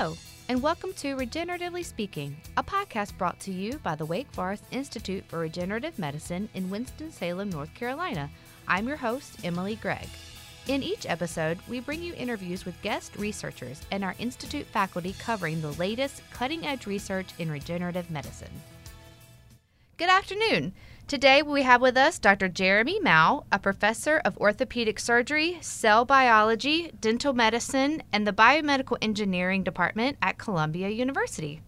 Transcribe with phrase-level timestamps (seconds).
[0.00, 0.16] Hello,
[0.48, 5.22] and welcome to Regeneratively Speaking, a podcast brought to you by the Wake Forest Institute
[5.28, 8.30] for Regenerative Medicine in Winston-Salem, North Carolina.
[8.66, 10.08] I'm your host, Emily Gregg.
[10.68, 15.60] In each episode, we bring you interviews with guest researchers and our Institute faculty covering
[15.60, 18.62] the latest cutting edge research in regenerative medicine.
[19.98, 20.72] Good afternoon.
[21.10, 22.46] Today we have with us Dr.
[22.46, 29.64] Jeremy Mao, a professor of orthopedic surgery, cell biology, dental medicine, and the biomedical engineering
[29.64, 31.62] department at Columbia University.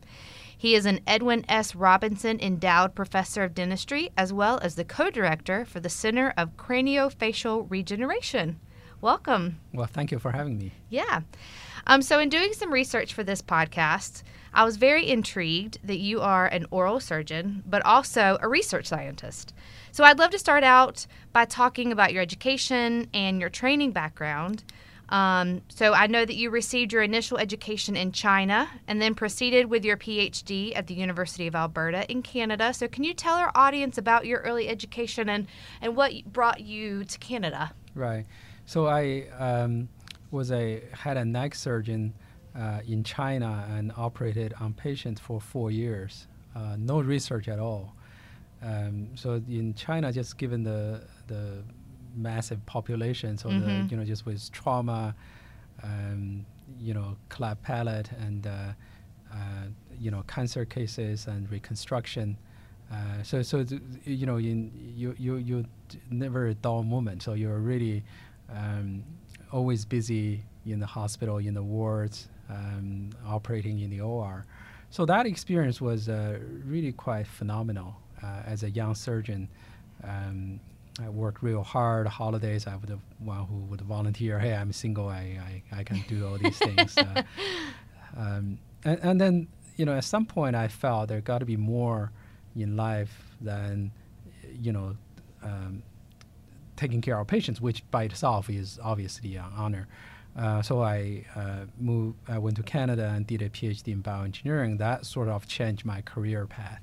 [0.57, 1.75] He is an Edwin S.
[1.75, 6.57] Robinson Endowed Professor of Dentistry, as well as the co director for the Center of
[6.57, 8.61] Craniofacial Regeneration.
[9.01, 9.59] Welcome.
[9.75, 10.71] Well, thank you for having me.
[10.89, 11.23] Yeah.
[11.87, 14.23] Um, so, in doing some research for this podcast,
[14.55, 19.53] I was very intrigued that you are an oral surgeon, but also a research scientist.
[19.91, 24.65] So, I'd love to start out by talking about your education and your training background.
[25.09, 29.67] Um, so, I know that you received your initial education in China and then proceeded
[29.67, 32.73] with your PhD at the University of Alberta in Canada.
[32.73, 35.49] So, can you tell our audience about your early education and,
[35.81, 37.73] and what brought you to Canada?
[37.95, 38.25] Right.
[38.67, 39.89] So, I um,
[40.33, 42.15] was a head and neck surgeon
[42.59, 46.27] uh, in China and operated on patients for four years.
[46.57, 47.95] Uh, no research at all.
[48.63, 51.63] Um, so in China, just given the the
[52.15, 53.61] massive population, so mm-hmm.
[53.61, 55.15] the you know just with trauma,
[55.83, 56.47] um,
[56.79, 58.73] you know cleft palate and uh,
[59.33, 59.37] uh,
[59.99, 62.39] you know cancer cases and reconstruction.
[62.93, 65.65] Uh, so so th- you know in you you you
[66.11, 67.23] never a dull moment.
[67.23, 68.05] So you're really
[68.51, 69.03] um,
[69.53, 74.45] always busy in the hospital, in the wards, um, operating in the OR.
[74.91, 77.97] So that experience was uh, really quite phenomenal.
[78.23, 79.49] Uh, as a young surgeon,
[80.05, 80.61] um,
[81.01, 82.07] I worked real hard.
[82.07, 84.39] Holidays, I was the one who would volunteer.
[84.39, 85.09] Hey, I'm single.
[85.09, 85.39] I,
[85.73, 86.97] I, I can do all these things.
[86.97, 87.23] Uh,
[88.17, 91.57] um, and, and then, you know, at some point, I felt there got to be
[91.57, 92.13] more
[92.55, 93.91] in life than,
[94.61, 94.97] you know,
[95.43, 95.83] um,
[96.83, 99.87] taking care of patients, which by itself is obviously an honor.
[100.37, 102.17] Uh, so I uh, moved.
[102.29, 104.79] I went to Canada and did a PhD in bioengineering.
[104.79, 106.81] That sort of changed my career path.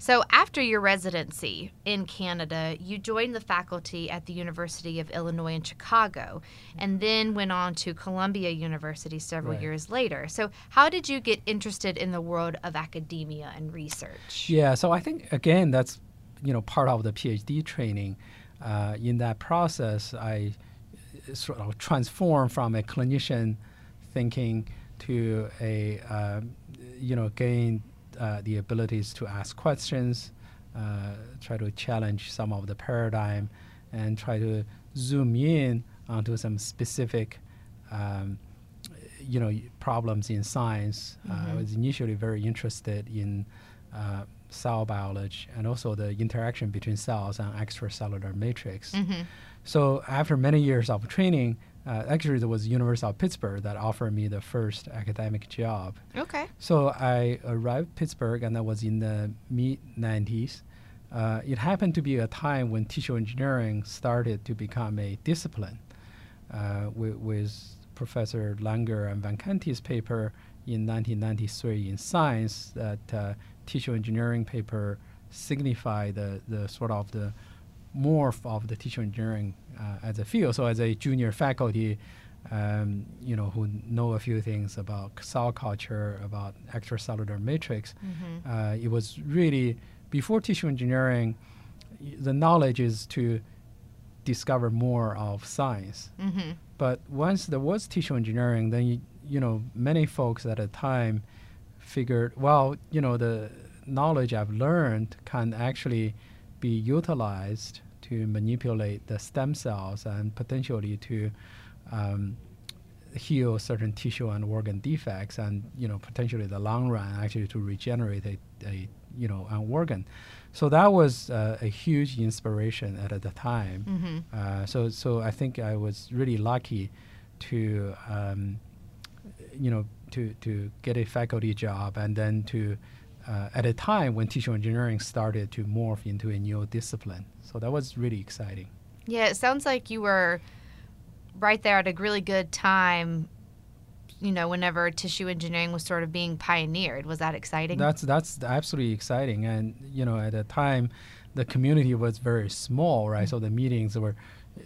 [0.00, 5.54] So after your residency in Canada, you joined the faculty at the University of Illinois
[5.54, 6.40] in Chicago,
[6.78, 9.62] and then went on to Columbia University several right.
[9.62, 10.28] years later.
[10.28, 14.48] So how did you get interested in the world of academia and research?
[14.48, 14.74] Yeah.
[14.74, 16.00] So I think again that's
[16.44, 18.16] you know part of the PhD training.
[18.62, 20.52] Uh, in that process, I
[21.32, 23.56] sort of transform from a clinician
[24.12, 24.66] thinking
[25.00, 26.40] to a uh,
[26.98, 27.82] you know gain
[28.18, 30.32] uh, the abilities to ask questions,
[30.76, 33.48] uh, try to challenge some of the paradigm,
[33.92, 34.64] and try to
[34.96, 37.38] zoom in onto some specific
[37.92, 38.38] um,
[39.20, 41.18] you know problems in science.
[41.28, 41.50] Mm-hmm.
[41.50, 43.46] I was initially very interested in
[43.94, 48.92] uh, cell biology and also the interaction between cells and extracellular matrix.
[48.92, 49.22] Mm-hmm.
[49.64, 54.14] So after many years of training, uh, actually there was University of Pittsburgh that offered
[54.14, 55.96] me the first academic job.
[56.16, 56.46] Okay.
[56.58, 60.62] So I arrived Pittsburgh, and that was in the mid 90s.
[61.10, 65.78] Uh, it happened to be a time when tissue engineering started to become a discipline,
[66.52, 70.32] uh, with, with, Professor Langer and Vacanti's paper
[70.68, 73.34] in 1993 in Science that uh,
[73.68, 74.98] tissue engineering paper
[75.30, 77.32] signify the, the sort of the
[77.96, 80.54] morph of the tissue engineering uh, as a field.
[80.54, 81.98] So as a junior faculty,
[82.50, 88.50] um, you know, who know a few things about cell culture, about extracellular matrix, mm-hmm.
[88.50, 89.76] uh, it was really
[90.10, 91.36] before tissue engineering.
[92.00, 93.40] The knowledge is to
[94.24, 96.10] discover more of science.
[96.20, 96.52] Mm-hmm.
[96.78, 101.22] But once there was tissue engineering, then you, you know many folks at the time
[101.88, 103.50] figured, well, you know, the
[103.86, 106.14] knowledge I've learned can actually
[106.60, 111.30] be utilized to manipulate the stem cells and potentially to
[111.90, 112.36] um,
[113.14, 117.58] heal certain tissue and organ defects and you know potentially the long run actually to
[117.58, 120.06] regenerate a, a you know an organ
[120.52, 124.18] so that was uh, a huge inspiration at, at the time mm-hmm.
[124.32, 126.90] uh, so so I think I was really lucky
[127.50, 128.60] to um,
[129.58, 132.76] you know to to get a faculty job and then to
[133.28, 137.26] uh, at a time when tissue engineering started to morph into a new discipline.
[137.42, 138.68] So that was really exciting.
[139.06, 140.40] Yeah, it sounds like you were
[141.38, 143.28] right there at a really good time.
[144.20, 147.78] You know, whenever tissue engineering was sort of being pioneered, was that exciting?
[147.78, 150.90] That's that's absolutely exciting, and you know, at the time,
[151.34, 153.20] the community was very small, right?
[153.20, 153.30] Mm-hmm.
[153.30, 154.16] So the meetings were,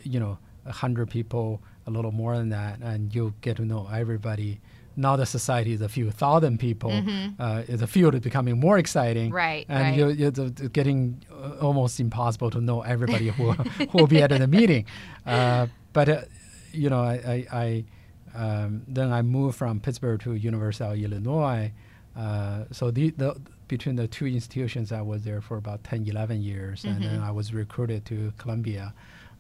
[0.05, 3.89] you know, a hundred people, a little more than that, and you get to know
[3.93, 4.61] everybody
[4.97, 6.93] now the society is a few thousand people.
[7.39, 9.27] Uh, the field is becoming more exciting.
[9.29, 9.35] Mm-hmm.
[9.37, 9.97] Right, And right.
[9.97, 13.53] You're, you're getting uh, almost impossible to know everybody who,
[13.91, 14.87] who will be at the meeting.
[15.27, 16.21] Uh, but, uh,
[16.73, 17.85] you know, I, I, I
[18.35, 21.73] um, then I moved from Pittsburgh to University of Illinois.
[22.17, 26.43] Uh, so the, the between the two institutions, I was there for about 10, 11
[26.43, 28.93] years, and then I was recruited to Columbia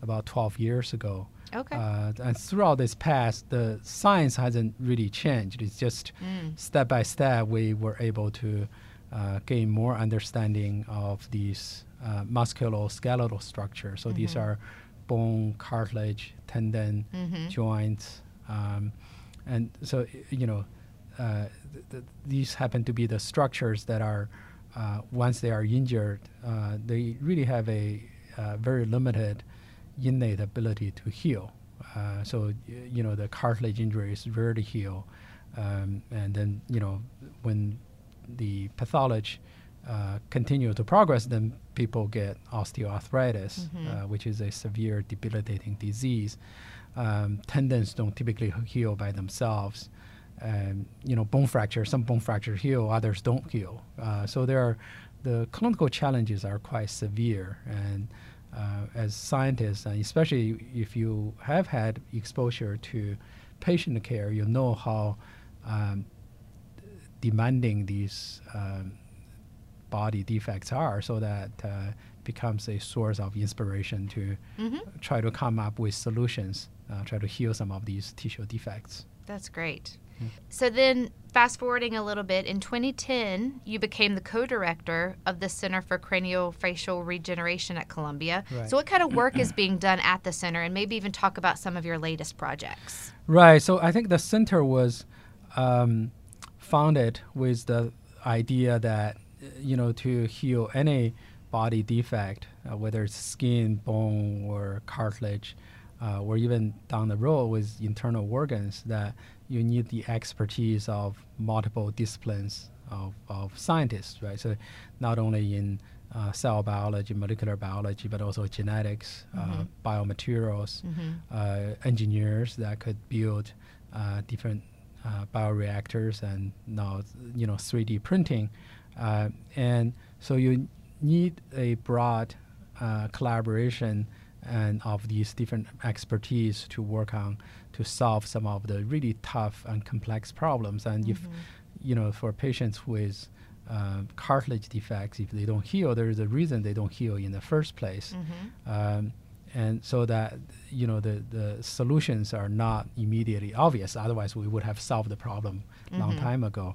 [0.02, 1.26] about 12 years ago.
[1.54, 1.76] Okay.
[1.76, 5.62] Uh, and throughout this past, the science hasn't really changed.
[5.62, 6.58] It's just Mm.
[6.58, 8.66] step by step we were able to
[9.12, 14.00] uh, gain more understanding of these uh, musculoskeletal structures.
[14.00, 14.58] So these are
[15.06, 17.48] bone, cartilage, tendon, Mm-hmm.
[17.48, 18.92] joints, um,
[19.46, 20.64] and so you know
[21.18, 24.28] uh, th- th- these happen to be the structures that are
[24.74, 28.02] uh, once they are injured, uh, they really have a
[28.38, 29.42] uh, very limited
[30.02, 31.52] innate ability to heal.
[31.96, 35.06] Uh, so you know the cartilage injury is rare to heal,
[35.56, 37.00] um, and then you know
[37.42, 37.78] when
[38.36, 39.38] the pathology
[39.88, 46.38] uh, continue to progress, then people get osteoarthritis, uh, which is a severe debilitating disease.
[46.96, 49.88] Um, tendons don't typically heal by themselves.
[50.40, 53.82] Um, you know, bone fracture, some bone fractures heal, others don't heal.
[54.00, 54.76] Uh, so there are
[55.22, 58.08] the clinical challenges are quite severe, and
[58.56, 63.16] uh, as scientists, and especially if you have had exposure to
[63.60, 65.16] patient care, you know how
[65.66, 66.04] um,
[67.20, 68.92] demanding these um,
[69.90, 71.92] body defects are, so that uh,
[72.24, 74.78] becomes a source of inspiration to Mm-hmm.
[75.00, 79.06] try to come up with solutions, uh, try to heal some of these tissue defects.
[79.26, 79.96] That's great.
[80.22, 80.28] Mm.
[80.48, 85.40] So then, fast forwarding a little bit, in 2010, you became the co director of
[85.40, 88.44] the Center for Craniofacial Regeneration at Columbia.
[88.50, 88.68] Right.
[88.68, 91.38] So, what kind of work is being done at the center, and maybe even talk
[91.38, 93.12] about some of your latest projects?
[93.26, 93.62] Right.
[93.62, 95.04] So I think the center was
[95.56, 96.10] um,
[96.58, 97.92] founded with the
[98.26, 99.16] idea that
[99.60, 101.14] you know to heal any
[101.50, 105.54] body defect, uh, whether it's skin, bone, or cartilage,
[106.00, 109.14] uh, or even down the road with internal organs, that
[109.52, 111.08] you need the expertise of
[111.38, 114.38] multiple disciplines of, of scientists, right?
[114.44, 114.56] So
[115.00, 115.80] not only in
[116.14, 120.72] uh, cell biology, molecular biology, but also genetics, uh, biomaterials,
[121.30, 123.46] uh, engineers that could build
[123.94, 124.62] uh, different
[125.04, 127.02] uh, bioreactors and now
[127.34, 128.48] you know 3D printing,
[129.00, 130.68] uh, and so you
[131.00, 132.34] need a broad
[132.80, 134.06] uh, collaboration
[134.46, 137.38] and of these different expertise to work on
[137.72, 140.84] to solve some of the really tough and complex problems.
[140.86, 141.20] And if
[141.80, 143.28] you know for patients with
[143.70, 147.32] uh, cartilage defects, if they don't heal, there is a reason they don't heal in
[147.32, 148.14] the first place.
[148.66, 149.12] Um,
[149.54, 150.34] and so that
[150.70, 153.96] you know the, the solutions are not immediately obvious.
[153.96, 155.62] Otherwise, we would have solved the problem
[155.92, 156.74] long time ago.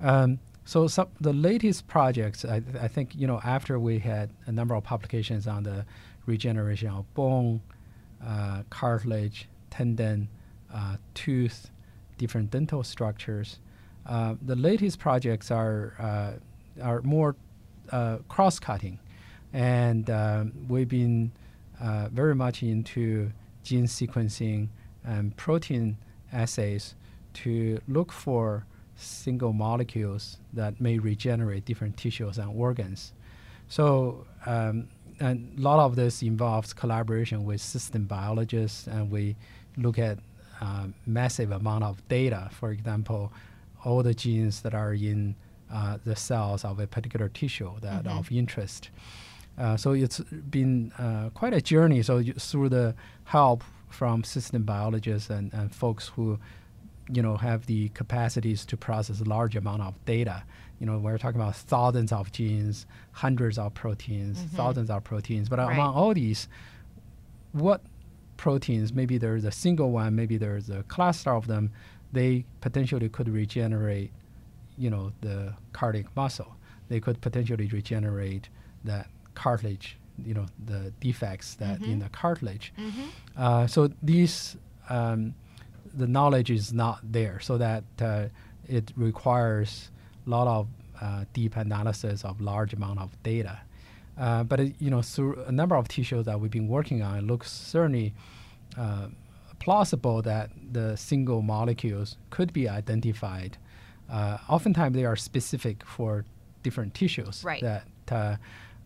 [0.00, 4.52] Um, so some the latest projects, I, I think you know after we had a
[4.52, 5.84] number of publications on the
[6.26, 7.60] regeneration of bone,
[8.24, 10.28] uh, cartilage, tendon,
[10.72, 11.70] uh, tooth,
[12.18, 13.58] different dental structures.
[14.06, 16.32] Uh, the latest projects are uh,
[16.82, 17.36] are more
[17.90, 18.98] uh, cross-cutting,
[19.52, 21.32] and um, we've been
[21.80, 23.30] uh, very much into
[23.62, 24.68] gene sequencing
[25.04, 25.96] and protein
[26.32, 26.94] assays
[27.32, 28.64] to look for
[28.96, 33.12] single molecules that may regenerate different tissues and organs.
[33.68, 34.88] So, um,
[35.20, 39.36] and a lot of this involves collaboration with system biologists, and we
[39.76, 40.18] look at
[40.60, 42.48] uh, massive amount of data.
[42.52, 43.32] For example,
[43.84, 45.34] all the genes that are in
[45.72, 48.90] uh, the cells of a particular tissue that of interest.
[49.58, 52.02] Uh, so it's been uh, quite a journey.
[52.02, 56.38] So you, through the help from system biologists and, and folks who,
[57.12, 60.44] you know, have the capacities to process large amount of data.
[60.80, 65.48] You know, we're talking about thousands of genes, hundreds of proteins, thousands of proteins.
[65.48, 65.74] But Right.
[65.74, 66.48] among all these,
[67.52, 67.82] what
[68.36, 71.70] proteins, maybe there's a single one, maybe there's a cluster of them,
[72.12, 74.10] they potentially could regenerate,
[74.78, 76.56] you know, the cardiac muscle.
[76.88, 78.48] They could potentially regenerate
[78.84, 82.72] that cartilage, you know, the defects that in the cartilage.
[83.36, 84.56] Uh, so these,
[84.88, 85.34] um,
[85.94, 88.24] the knowledge is not there, so that uh,
[88.66, 89.90] it requires
[90.30, 90.68] lot of
[91.00, 93.60] uh, deep analysis of large amount of data.
[94.18, 97.18] Uh, but it, you know, through a number of tissues that we've been working on,
[97.18, 98.12] it looks certainly
[98.76, 99.06] uh,
[99.58, 103.56] plausible that the single molecules could be identified.
[104.10, 106.24] Uh, oftentimes, they are specific for
[106.62, 107.42] different tissues.
[107.44, 107.62] Right.
[107.62, 108.36] That uh,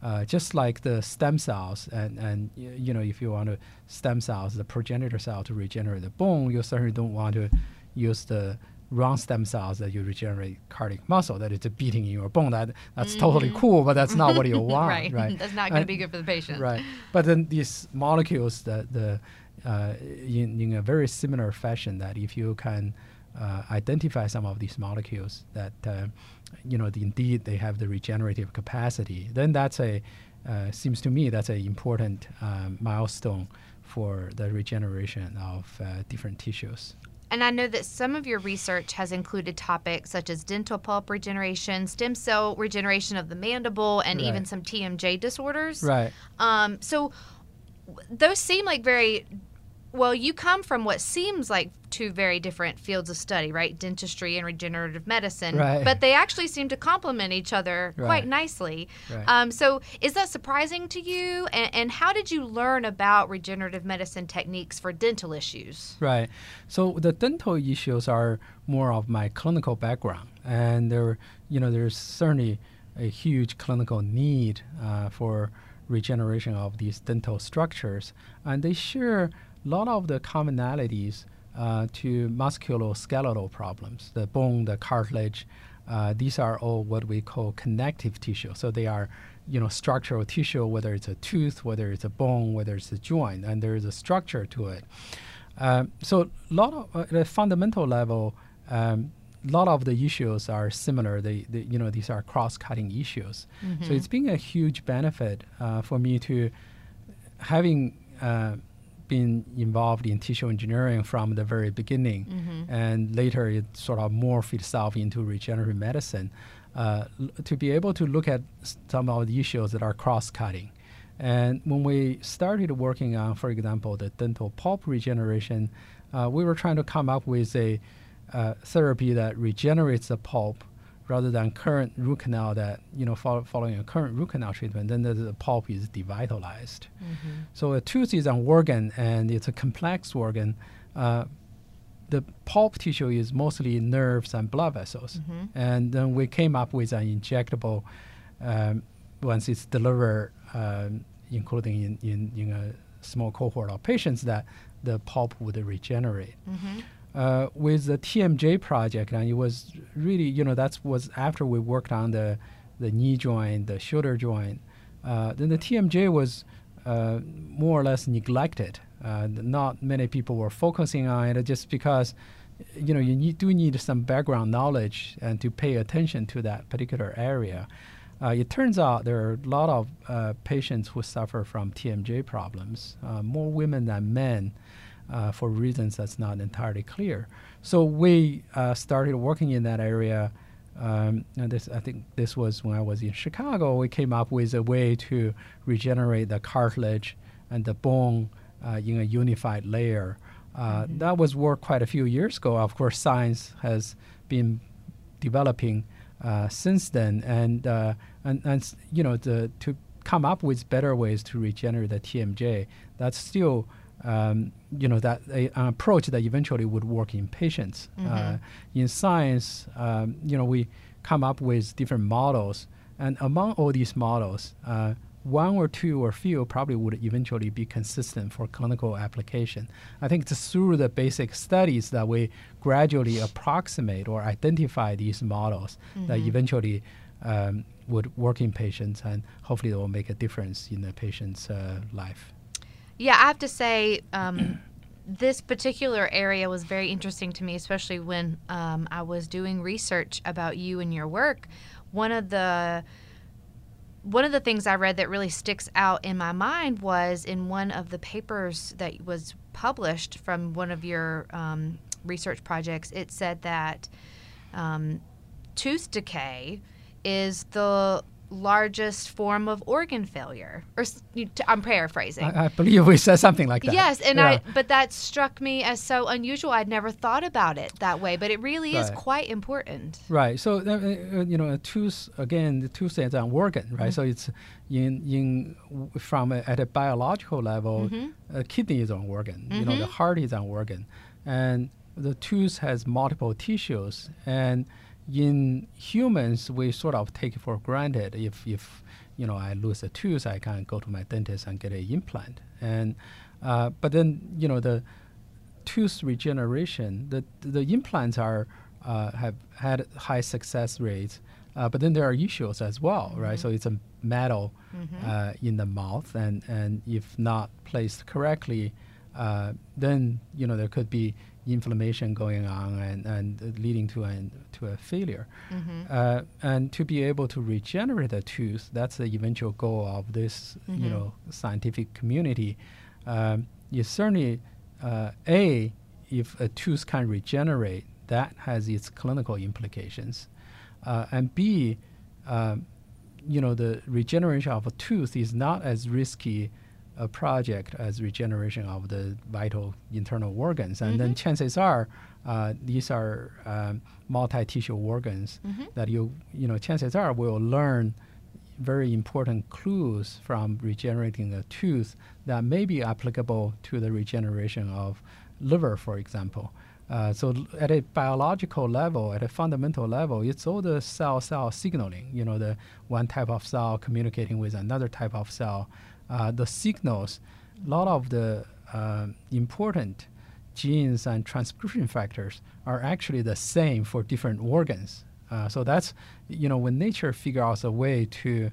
[0.03, 4.21] uh, just like the stem cells, and and you know, if you want to stem
[4.21, 7.49] cells, the progenitor cell to regenerate the bone, you certainly don't want to
[7.95, 8.59] use the
[8.91, 12.51] round stem cells that you regenerate cardiac muscle that it's beating in your bone.
[12.51, 15.13] That that's totally cool, but that's not what you want, right.
[15.13, 15.39] right?
[15.45, 16.61] That's not going to be good for the patient.
[16.61, 16.83] Right.
[17.13, 19.21] But then these molecules that the
[19.65, 22.95] uh, in, in a very similar fashion that if you can
[23.41, 26.07] uh, identify some of these molecules that uh,
[26.65, 30.03] you know the, indeed they have the regenerative capacity, then that's a
[30.49, 33.49] uh, seems to me that's an important um, milestone
[33.83, 36.95] for the regeneration of uh, different tissues.
[37.35, 41.11] And I know that some of your research has included topics such as dental pulp
[41.11, 45.83] regeneration, stem cell regeneration of the mandible, and even some TMJ disorders.
[45.83, 46.13] Right.
[46.39, 47.11] Um, so
[48.09, 49.27] those seem like very
[49.95, 50.15] well.
[50.15, 53.79] You come from what seems like two very different fields of study, right?
[53.79, 55.57] Dentistry and regenerative medicine.
[55.57, 55.85] Right.
[55.85, 58.89] But they actually seem to complement each other quite nicely.
[59.09, 59.25] Right.
[59.29, 61.47] Um, so is that surprising to you?
[61.53, 65.97] And, and how did you learn about regenerative medicine techniques for dental issues?
[66.01, 66.29] Right.
[66.67, 71.97] So the dental issues are more of my clinical background, and there, you know, there's
[71.97, 72.59] certainly
[72.99, 75.51] a huge clinical need uh, for
[75.89, 78.13] regeneration of these dental structures,
[78.45, 79.31] and they share
[79.65, 81.25] lot of the commonalities
[81.59, 85.47] uh, to musculoskeletal problems, the bone, the cartilage.
[85.89, 88.53] Uh, these are all what we call connective tissue.
[88.55, 89.09] So they are,
[89.47, 92.99] you know, structural tissue, whether it's a tooth, whether it's a bone, whether it's a
[92.99, 94.85] joint, and there is a structure to it.
[95.59, 98.35] Um, so a lot of uh, at a fundamental level,
[98.71, 99.13] um,
[99.47, 101.21] a lot of the issues are similar.
[101.21, 103.47] They, they you know, these are cross-cutting issues.
[103.85, 106.51] So it's been a huge benefit uh, for me to
[107.39, 108.57] having uh,
[109.09, 114.53] been involved in tissue engineering from the very beginning, and later it sort of morphed
[114.55, 116.31] itself into regenerative medicine.
[116.75, 118.41] Uh, l- to be able to look at
[118.89, 120.73] some of the issues that are cross-cutting.
[121.21, 125.71] And when we started working on, for example, the dental pulp regeneration,
[126.13, 127.79] uh, we were trying to come up with a
[128.33, 130.65] uh, therapy that regenerates the pulp
[131.09, 134.89] rather than current root canal that, you know, fol- following a current root canal treatment,
[134.89, 136.87] then the, the pulp is devitalized.
[137.53, 140.57] So a tooth is an organ and it's a complex organ.
[140.97, 141.25] Uh,
[142.11, 145.21] the pulp tissue is mostly nerves and blood vessels.
[145.55, 147.83] And then we came up with an injectable,
[148.41, 148.83] um,
[149.23, 152.73] once it's delivered, um, including in, in, in a
[153.05, 154.45] small cohort of patients, that
[154.85, 156.35] the pulp would regenerate.
[157.15, 161.61] Uh, with the TMJ project, and it was really, you know, that was after we
[161.61, 162.37] worked on the,
[162.81, 164.61] the knee joint, the shoulder joint.
[165.05, 166.45] Uh, then the TMJ was
[166.87, 168.81] uh, more or less neglected.
[169.05, 172.15] Uh, not many people were focusing on it just because,
[172.75, 176.69] you know, you need, do need some background knowledge and to pay attention to that
[176.69, 177.69] particular area.
[178.21, 182.27] Uh, it turns out there are a lot of uh, patients who suffer from TMJ
[182.27, 184.53] problems, more women than men,
[185.13, 187.29] uh, for reasons that's not entirely clear.
[187.63, 190.33] So we uh, started working in that area.
[190.79, 193.77] Um, and this, I think this was when I was in Chicago.
[193.77, 195.33] We came up with a way to
[195.67, 197.17] regenerate the cartilage
[197.51, 198.31] and the bone
[198.65, 200.19] uh, in a unified layer.
[200.55, 202.57] Uh, That was work quite a few years ago.
[202.57, 203.97] Of course, science has
[204.29, 204.61] been
[205.21, 205.85] developing
[206.23, 207.95] uh, since then, and uh,
[208.25, 212.67] and, and you know the, to come up with better ways to regenerate the TMJ.
[212.99, 213.67] That's still
[214.05, 217.89] um, you know that a, an approach that eventually would work in patients.
[217.99, 218.37] Uh,
[218.75, 220.69] in science, um, you know we
[221.03, 222.67] come up with different models,
[222.99, 224.55] and among all these models.
[224.67, 224.95] Uh,
[225.25, 229.71] one or two or few probably would eventually be consistent for clinical application.
[230.03, 232.29] I think it's through the basic studies that we
[232.61, 236.83] gradually approximate or identify these models that eventually
[237.23, 241.49] um, would work in patients and hopefully they will make a difference in the patient's
[241.49, 242.34] uh, life.
[242.99, 244.61] Yeah, I have to say, um,
[245.07, 250.23] this particular area was very interesting to me, especially when um, I was doing research
[250.25, 251.49] about you and your work.
[251.93, 252.85] One of the
[254.03, 257.49] one of the things I read that really sticks out in my mind was in
[257.49, 262.91] one of the papers that was published from one of your um, research projects.
[262.93, 263.89] It said that
[264.53, 265.01] um,
[265.55, 266.61] tooth decay
[267.03, 270.65] is the largest form of organ failure.
[270.77, 272.25] Or s- you- t- I'm paraphrasing.
[272.25, 273.75] I, I believe we said something like that.
[273.75, 274.27] Yes, and Yeah.
[274.27, 276.51] I but that struck me as so unusual.
[276.51, 280.01] I'd never thought about it that way, but it really is quite important.
[280.09, 280.39] Right.
[280.39, 283.93] So uh, uh, you know, a tooth again, the tooth is an organ, right?
[283.95, 284.31] So it's
[284.71, 285.57] in in
[285.99, 287.91] from a, at a biological level,
[288.33, 289.49] a kidney is an organ.
[289.51, 290.87] You know, the heart is an organ,
[291.25, 294.11] and the tooth has multiple tissues.
[294.27, 294.67] And
[295.13, 298.15] in humans, we sort of take it for granted.
[298.15, 298.83] If if
[299.17, 301.87] you know I lose a tooth, I can go to my dentist and get an
[301.91, 302.41] implant.
[302.61, 302.95] And
[303.43, 304.83] uh, but then you know the
[305.65, 308.47] tooth regeneration, the the implants are
[308.85, 311.21] uh, have had high success rates.
[311.57, 313.21] Uh, but then there are issues as well, mm-hmm.
[313.21, 313.39] right?
[313.39, 315.09] So it's a metal mm-hmm.
[315.09, 318.73] uh, in the mouth, and, and if not placed correctly,
[319.15, 321.15] uh, then you know there could be
[321.47, 325.27] inflammation going on and, and leading to an to a failure.
[325.51, 325.83] Mm-hmm.
[325.91, 330.57] Uh, and to be able to regenerate a tooth, that's the eventual goal of this
[330.67, 330.91] you mm-hmm.
[330.91, 332.57] know scientific community.
[333.07, 334.41] Um, is certainly
[334.83, 335.73] uh, a
[336.11, 340.29] if a tooth can regenerate, that has its clinical implications,
[340.87, 341.77] uh, and b
[342.27, 342.67] um,
[343.27, 346.51] you know the regeneration of a tooth is not as risky
[346.99, 350.99] a project as regeneration of the vital internal organs, and mm-hmm.
[350.99, 351.89] then chances are
[352.27, 355.65] uh, these are um, multi-tissue organs mm-hmm.
[355.75, 357.95] that you you know chances are will learn
[358.59, 361.97] very important clues from regenerating a tooth
[362.27, 365.03] that may be applicable to the regeneration of
[365.41, 366.53] liver, for example.
[366.89, 371.51] Uh, so l- at a biological level, at a fundamental level, it's all the cell-cell
[371.51, 372.09] signaling.
[372.13, 372.57] You know, the
[372.89, 375.69] one type of cell communicating with another type of cell
[376.11, 377.21] uh, the signals,
[377.65, 380.07] a lot of the uh, important
[380.55, 385.05] genes and transcription factors are actually the same for different organs.
[385.31, 385.95] Uh, so that's,
[386.29, 388.51] you know, when nature figures out a way to,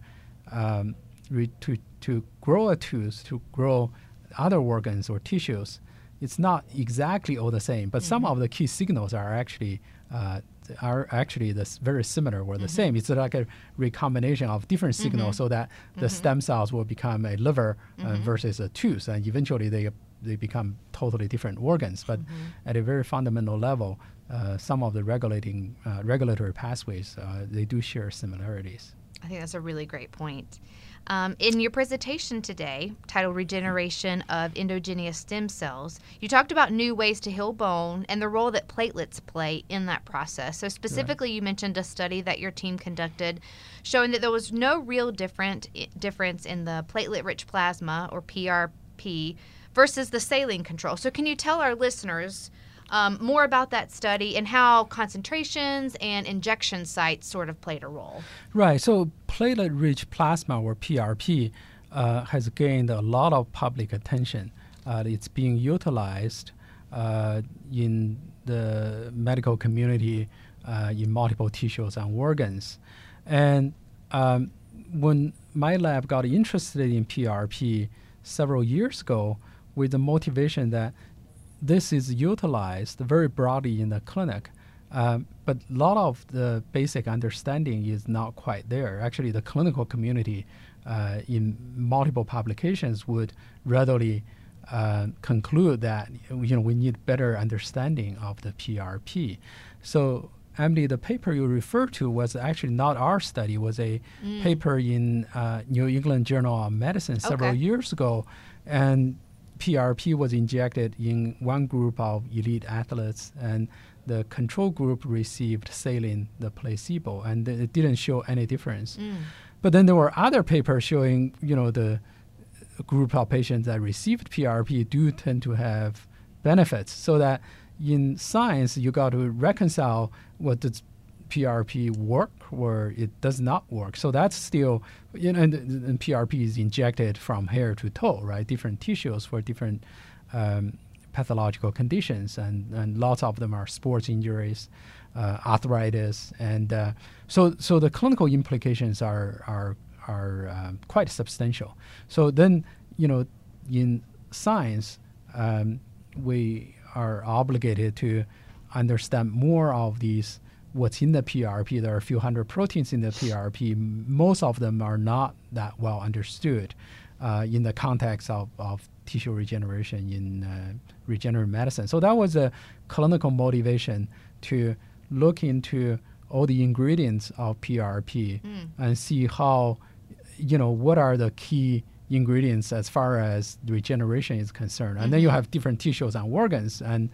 [0.51, 0.95] um,
[1.29, 3.91] re- to, to grow a tooth, to grow
[4.37, 5.79] other organs or tissues,
[6.21, 8.09] it's not exactly all the same, but mm-hmm.
[8.09, 9.81] some of the key signals are actually
[10.13, 10.41] uh,
[10.81, 12.75] are actually the very similar or the mm-hmm.
[12.75, 12.95] same.
[12.95, 13.45] It's like a
[13.77, 15.03] recombination of different mm-hmm.
[15.03, 16.15] signals so that the mm-hmm.
[16.15, 18.23] stem cells will become a liver uh, mm-hmm.
[18.23, 19.89] versus a tooth, and eventually they
[20.21, 22.03] they become totally different organs.
[22.03, 22.69] But mm-hmm.
[22.69, 23.99] at a very fundamental level,
[24.31, 28.93] uh, some of the regulating uh, regulatory pathways uh, they do share similarities.
[29.23, 30.59] I think that's a really great point.
[31.07, 36.93] Um, in your presentation today, titled Regeneration of Endogenous Stem Cells, you talked about new
[36.95, 40.59] ways to heal bone and the role that platelets play in that process.
[40.59, 41.35] So, specifically, right.
[41.35, 43.41] you mentioned a study that your team conducted
[43.83, 49.35] showing that there was no real different, difference in the platelet rich plasma, or PRP,
[49.73, 50.97] versus the saline control.
[50.97, 52.51] So, can you tell our listeners?
[52.91, 57.87] Um, more about that study and how concentrations and injection sites sort of played a
[57.87, 58.21] role.
[58.53, 58.79] Right.
[58.79, 61.51] So platelet rich plasma, or PRP,
[61.91, 64.51] uh, has gained a lot of public attention.
[64.85, 66.51] Uh, it's being utilized
[66.91, 67.41] uh,
[67.73, 70.27] in the medical community
[70.67, 72.77] uh, in multiple tissues and organs.
[73.25, 73.73] And
[74.11, 74.51] um,
[74.93, 77.87] when my lab got interested in PRP
[78.23, 79.37] several years ago,
[79.75, 80.93] with the motivation that
[81.61, 84.49] this is utilized very broadly in the clinic.
[84.91, 88.99] Um, but a lot of the basic understanding is not quite there.
[88.99, 90.45] Actually, the clinical community
[90.85, 93.31] uh, in multiple publications would
[93.65, 94.23] readily
[94.71, 99.37] uh, conclude that you know we need better understanding of the PRP.
[99.81, 103.57] So Emily, the paper you referred to was actually not our study.
[103.57, 104.41] Was a mm.
[104.41, 107.57] paper in uh, New England Journal of Medicine several okay.
[107.57, 108.25] years ago,
[108.65, 109.17] and
[109.61, 113.67] PRP was injected in one group of elite athletes, and
[114.07, 118.97] the control group received saline, the placebo, and it didn't show any difference.
[118.97, 119.17] Mm.
[119.61, 121.99] But then there were other papers showing, you know, the
[122.87, 126.07] group of patients that received PRP do tend to have
[126.41, 126.91] benefits.
[126.91, 127.41] So that
[127.79, 130.81] in science, you got to reconcile what the
[131.31, 133.95] PRP work or it does not work.
[133.95, 138.45] So that's still, you know, and, and PRP is injected from hair to toe, right?
[138.45, 139.83] Different tissues for different
[140.33, 140.77] um,
[141.13, 144.69] pathological conditions, and, and lots of them are sports injuries,
[145.15, 146.91] uh, arthritis, and uh,
[147.27, 149.75] so so the clinical implications are are
[150.07, 151.75] are um, quite substantial.
[152.07, 152.65] So then,
[152.97, 153.25] you know,
[153.71, 154.99] in science,
[155.33, 155.79] um,
[156.15, 158.25] we are obligated to
[158.73, 160.39] understand more of these
[160.73, 161.81] what's in the PRP.
[161.81, 163.75] There are a few hundred proteins in the PRP.
[164.07, 166.73] Most of them are not that well understood
[167.21, 170.73] uh, in the context of, of tissue regeneration in uh,
[171.07, 171.87] regenerative medicine.
[171.87, 172.51] So that was a
[172.87, 174.07] clinical motivation
[174.41, 174.75] to
[175.09, 178.67] look into all the ingredients of PRP mm.
[178.77, 179.77] and see how,
[180.37, 184.91] you know, what are the key ingredients as far as regeneration is concerned.
[184.91, 185.11] And mm-hmm.
[185.11, 185.35] then you mm-hmm.
[185.35, 187.09] have different tissues and organs and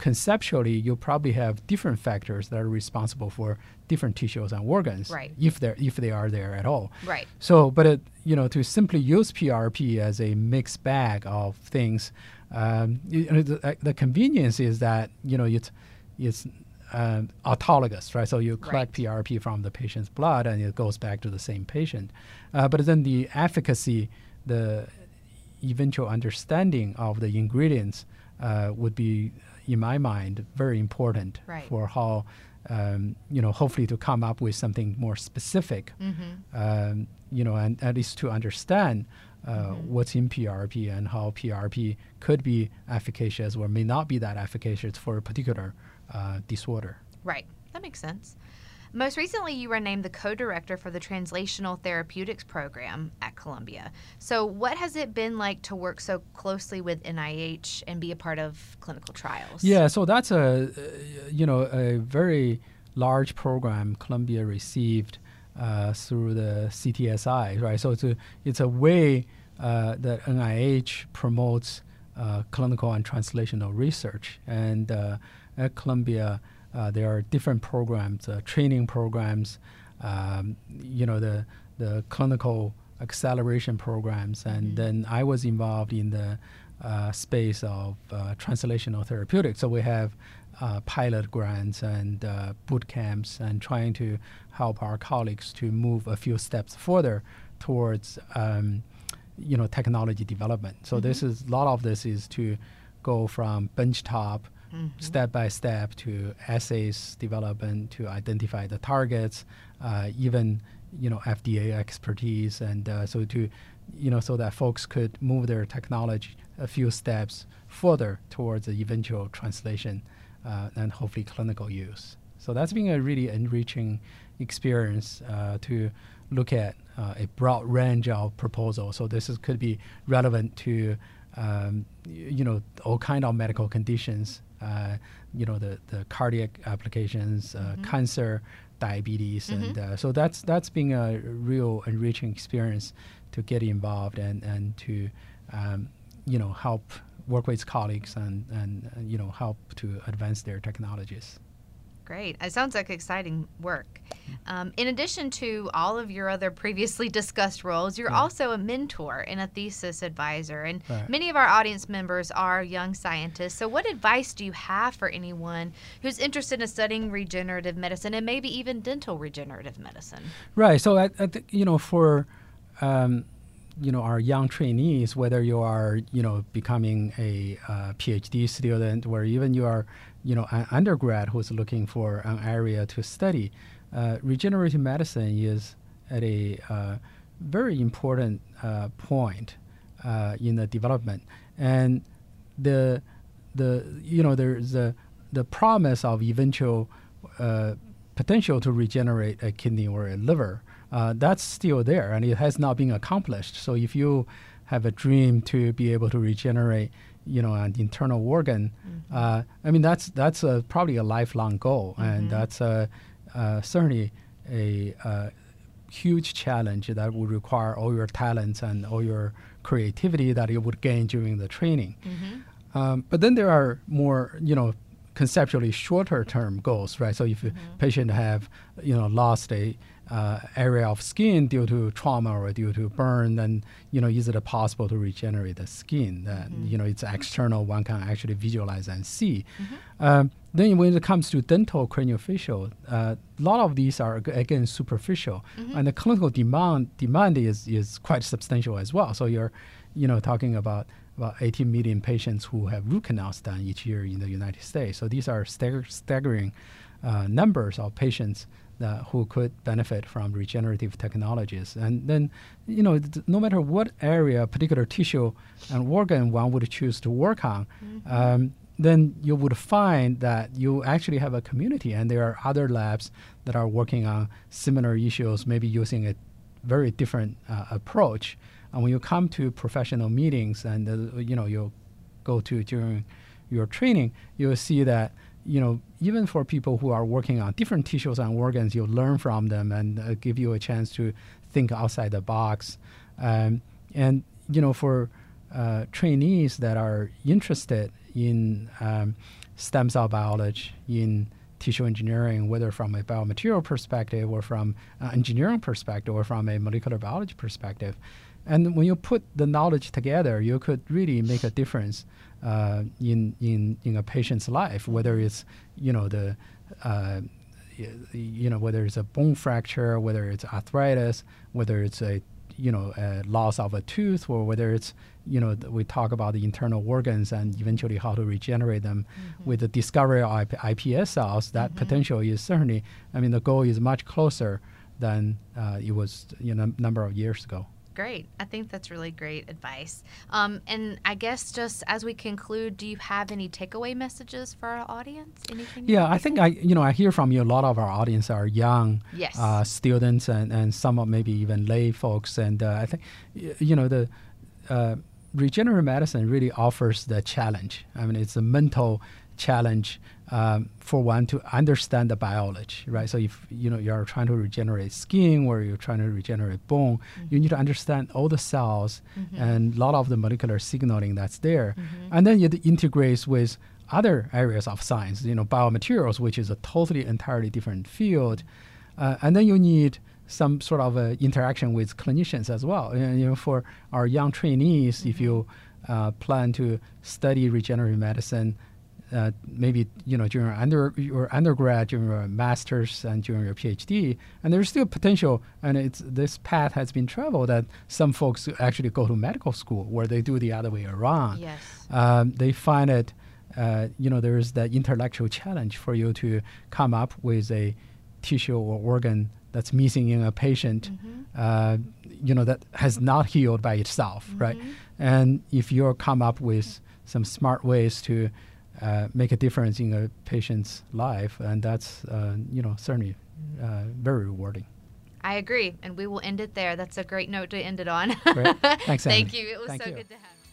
[0.00, 5.30] conceptually, you probably have different factors that are responsible for different tissues and organs, right.
[5.38, 6.90] if they if they are there at all.
[7.04, 7.28] Right.
[7.38, 12.12] So, but it, you know, to simply use PRP as a mixed bag of things,
[12.50, 15.70] um, you know, the, uh, the, convenience is that you know it's
[16.18, 16.46] it's
[16.94, 18.26] um, autologous, right?
[18.26, 19.24] So you collect right.
[19.24, 22.10] PRP from the patient's blood, and it goes back to the same patient.
[22.54, 24.08] Uh, but then the efficacy,
[24.46, 24.88] the
[25.62, 28.06] eventual understanding of the ingredients
[28.40, 29.30] uh, would be
[29.72, 31.64] in my mind, very important right.
[31.68, 32.24] for how
[32.68, 35.92] um, you know, hopefully to come up with something more specific,
[36.54, 39.06] um, you know, and at least to understand
[39.46, 44.36] uh, what's in PRP and how PRP could be efficacious or may not be that
[44.36, 45.74] efficacious for a particular
[46.12, 46.98] uh, disorder.
[47.24, 47.46] Right.
[47.72, 48.36] That makes sense.
[48.92, 53.92] Most recently, you were named the co director for the Translational Therapeutics Program at Columbia.
[54.18, 58.16] So, what has it been like to work so closely with NIH and be a
[58.16, 59.62] part of clinical trials?
[59.62, 62.60] Yeah, so that's a, uh, you know, a very
[62.96, 65.18] large program Columbia received
[65.58, 67.78] uh, through the CTSI, right?
[67.78, 69.26] So it's a, it's a way
[69.60, 71.82] uh, that NIH promotes
[72.16, 74.40] uh, clinical and translational research.
[74.48, 75.18] And uh,
[75.56, 76.40] at Columbia,
[76.90, 79.58] there are different programs, uh, training programs,
[80.02, 81.44] um, you know, the,
[81.78, 84.44] the clinical acceleration programs.
[84.44, 86.38] And then I was involved in the
[86.82, 89.60] uh, space of uh, translational therapeutics.
[89.60, 90.16] So we have
[90.60, 94.18] uh, pilot grants and uh, boot camps and trying to
[94.52, 97.22] help our colleagues to move a few steps further
[97.58, 98.82] towards um,
[99.38, 100.76] you know technology development.
[100.86, 102.56] So this is a lot of this is to
[103.02, 104.40] go from benchtop
[104.98, 109.44] step by step to assays development to identify the targets,
[109.82, 110.60] uh, even
[111.00, 113.48] you know FDA expertise, and uh, so to
[113.96, 118.80] you know so that folks could move their technology a few steps further towards the
[118.80, 120.02] eventual translation
[120.46, 122.16] uh, and hopefully clinical use.
[122.38, 124.00] So that's been a really enriching
[124.38, 125.90] experience uh, to
[126.30, 128.96] look at uh, a broad range of proposals.
[128.96, 130.96] So this is, could be relevant to
[131.36, 134.42] um, you know all kind of medical conditions.
[134.60, 134.96] Uh,
[135.34, 138.42] you know the, the cardiac applications, uh, cancer,
[138.78, 142.92] diabetes, and uh, so that's that's been a real enriching experience
[143.32, 145.08] to get involved and and to
[145.52, 145.88] um,
[146.26, 146.92] you know help
[147.28, 151.38] work with colleagues and, and and you know help to advance their technologies.
[152.04, 152.36] Great.
[152.40, 154.00] It sounds like exciting work.
[154.46, 159.24] Um, in addition to all of your other previously discussed roles, you're also a mentor
[159.26, 160.62] and a thesis advisor.
[160.62, 161.08] And Right.
[161.08, 163.54] many of our audience members are young scientists.
[163.54, 168.24] So, what advice do you have for anyone who's interested in studying regenerative medicine and
[168.26, 170.22] maybe even dental regenerative medicine?
[170.54, 170.80] Right.
[170.80, 172.26] So I, I think you know for
[172.80, 173.24] um,
[173.80, 179.06] you know our young trainees, whether you are you know becoming a uh, PhD student
[179.06, 179.86] or even you are
[180.24, 183.52] you know an undergrad who's looking for an area to study,
[183.94, 185.74] uh, regenerative medicine is
[186.10, 186.96] at a uh,
[187.40, 189.56] very important uh, point
[190.04, 191.22] uh, in the development.
[191.58, 192.02] And
[192.58, 193.02] the
[193.54, 194.94] the you know there's the
[195.32, 196.88] the promise of eventual
[197.38, 197.74] uh,
[198.14, 202.58] potential to regenerate a kidney or a liver uh, that's still there and it has
[202.58, 203.56] not been accomplished.
[203.56, 204.26] So if you
[204.66, 206.90] have a dream to be able to regenerate
[207.26, 208.72] you know an internal organ
[209.12, 212.86] uh, i mean that's that's a, probably a lifelong goal and that's a, uh,
[213.62, 214.12] certainly
[214.50, 215.30] a uh,
[215.90, 220.80] huge challenge that would require all your talents and all your creativity that you would
[220.80, 221.96] gain during the training.
[222.74, 224.74] Um, but then there are more, you know,
[225.14, 227.14] conceptually shorter term goals, right?
[227.14, 228.48] So if a patient have,
[228.82, 229.76] you know, lost a
[230.10, 234.28] uh, area of skin due to trauma or due to burn, then you know, is
[234.28, 236.24] it possible to regenerate the skin?
[236.24, 239.44] That you know, it's external, one can actually visualize and see.
[240.00, 244.66] Um, then when it comes to dental craniofacial, uh, a lot of these are again
[244.66, 245.44] superficial,
[245.74, 249.14] and the clinical demand demand is is quite substantial as well.
[249.14, 249.52] So you're,
[249.94, 254.04] you know, talking about about 18 million patients who have root canals done each year
[254.04, 254.98] in the United States.
[254.98, 256.52] So these are stagger- staggering
[257.04, 258.46] uh, numbers of patients
[258.80, 261.76] that who could benefit from regenerative technologies.
[261.76, 262.30] And then,
[262.66, 265.32] you know, no matter what area, particular tissue
[265.72, 267.66] and organ one would choose to work on,
[268.06, 272.66] um, then you would find that you actually have a community, and there are other
[272.68, 273.10] labs
[273.44, 276.14] that are working on similar issues, maybe using a
[276.64, 278.38] very different uh, approach.
[278.72, 281.72] And when you come to professional meetings, and uh, you know you
[282.24, 283.04] go to during
[283.50, 285.12] your training, you'll see that
[285.46, 289.18] you know even for people who are working on different tissues and organs, you learn
[289.18, 291.12] from them and uh, give you a chance to
[291.52, 292.78] think outside the box.
[293.18, 293.62] Um,
[293.94, 295.10] and you know for
[295.54, 299.16] uh, trainees that are interested in um,
[299.56, 301.28] stem cell biology, in
[301.60, 306.58] tissue engineering, whether from a biomaterial perspective or from an engineering perspective or from a
[306.58, 307.96] molecular biology perspective.
[308.46, 312.06] And when you put the knowledge together, you could really make a difference
[312.42, 315.44] uh, in, in, in a patient's life, whether it's,
[315.76, 316.36] you know, the,
[316.82, 317.20] uh,
[318.12, 322.22] you know, whether it's a bone fracture, whether it's arthritis, whether it's a,
[322.60, 324.92] you know uh, loss of a tooth or whether it's
[325.30, 329.06] you know we talk about the internal organs and eventually how to regenerate them
[329.44, 332.82] with the discovery of IP- iPS cells that potential is certainly
[333.14, 334.60] i mean the goal is much closer
[334.98, 338.28] than uh, it was you know number of years ago Great.
[338.38, 340.04] I think that's really great advice.
[340.30, 344.68] Um, and I guess just as we conclude, do you have any takeaway messages for
[344.68, 345.42] our audience?
[345.50, 345.88] Anything?
[345.88, 348.30] Yeah, I think I you know I hear from you a lot of our audience
[348.30, 349.36] are young Yes.
[349.38, 353.02] uh, students and, and some of maybe even lay folks and uh, I think
[353.34, 354.08] you know the
[354.70, 354.94] uh,
[355.34, 357.84] regenerative medicine really offers the challenge.
[357.94, 359.00] I mean it's a mental
[359.36, 363.08] challenge um, for one to understand the biology, right?
[363.08, 366.98] So if you know you're trying to regenerate skin or you're trying to regenerate bone,
[367.30, 369.02] you need to understand all the cells
[369.36, 371.74] and a lot of the molecular signaling that's there,
[372.12, 373.56] and then it integrates with
[373.90, 378.44] other areas of science, you know, biomaterials, which is a totally entirely different field,
[378.98, 379.98] uh, and then you need
[380.30, 382.90] some sort of uh, interaction with clinicians as well.
[382.90, 385.46] And, you know, for our young trainees, if you
[385.88, 388.56] uh, plan to study regenerative medicine,
[389.12, 393.54] uh, maybe you know during your under your undergrad, during your master's, and during your
[393.56, 398.48] PhD, and there's still potential, and it's this path has been traveled that some folks
[398.60, 401.58] actually go to medical school where they do the other way around Yes.
[401.90, 403.12] um, they find it,
[403.56, 406.40] uh, you know, there is that intellectual challenge for you to
[406.70, 407.74] come up with a
[408.22, 410.90] tissue or organ that's missing in a patient,
[411.36, 411.76] uh,
[412.22, 414.56] you know, that has not healed by itself, right?
[414.98, 418.30] And if you come up with some smart ways to
[418.80, 423.14] uh, make a difference in a patient's life, and that's, uh, you know, certainly
[423.62, 424.66] uh, very rewarding.
[425.22, 425.74] I agree.
[425.82, 426.76] And we will end it there.
[426.76, 428.16] That's a great note to end it on.
[428.24, 428.56] Great.
[428.86, 429.48] Thanks, Thank you.
[429.48, 429.96] It was Thank so you.
[429.96, 430.50] good to have you.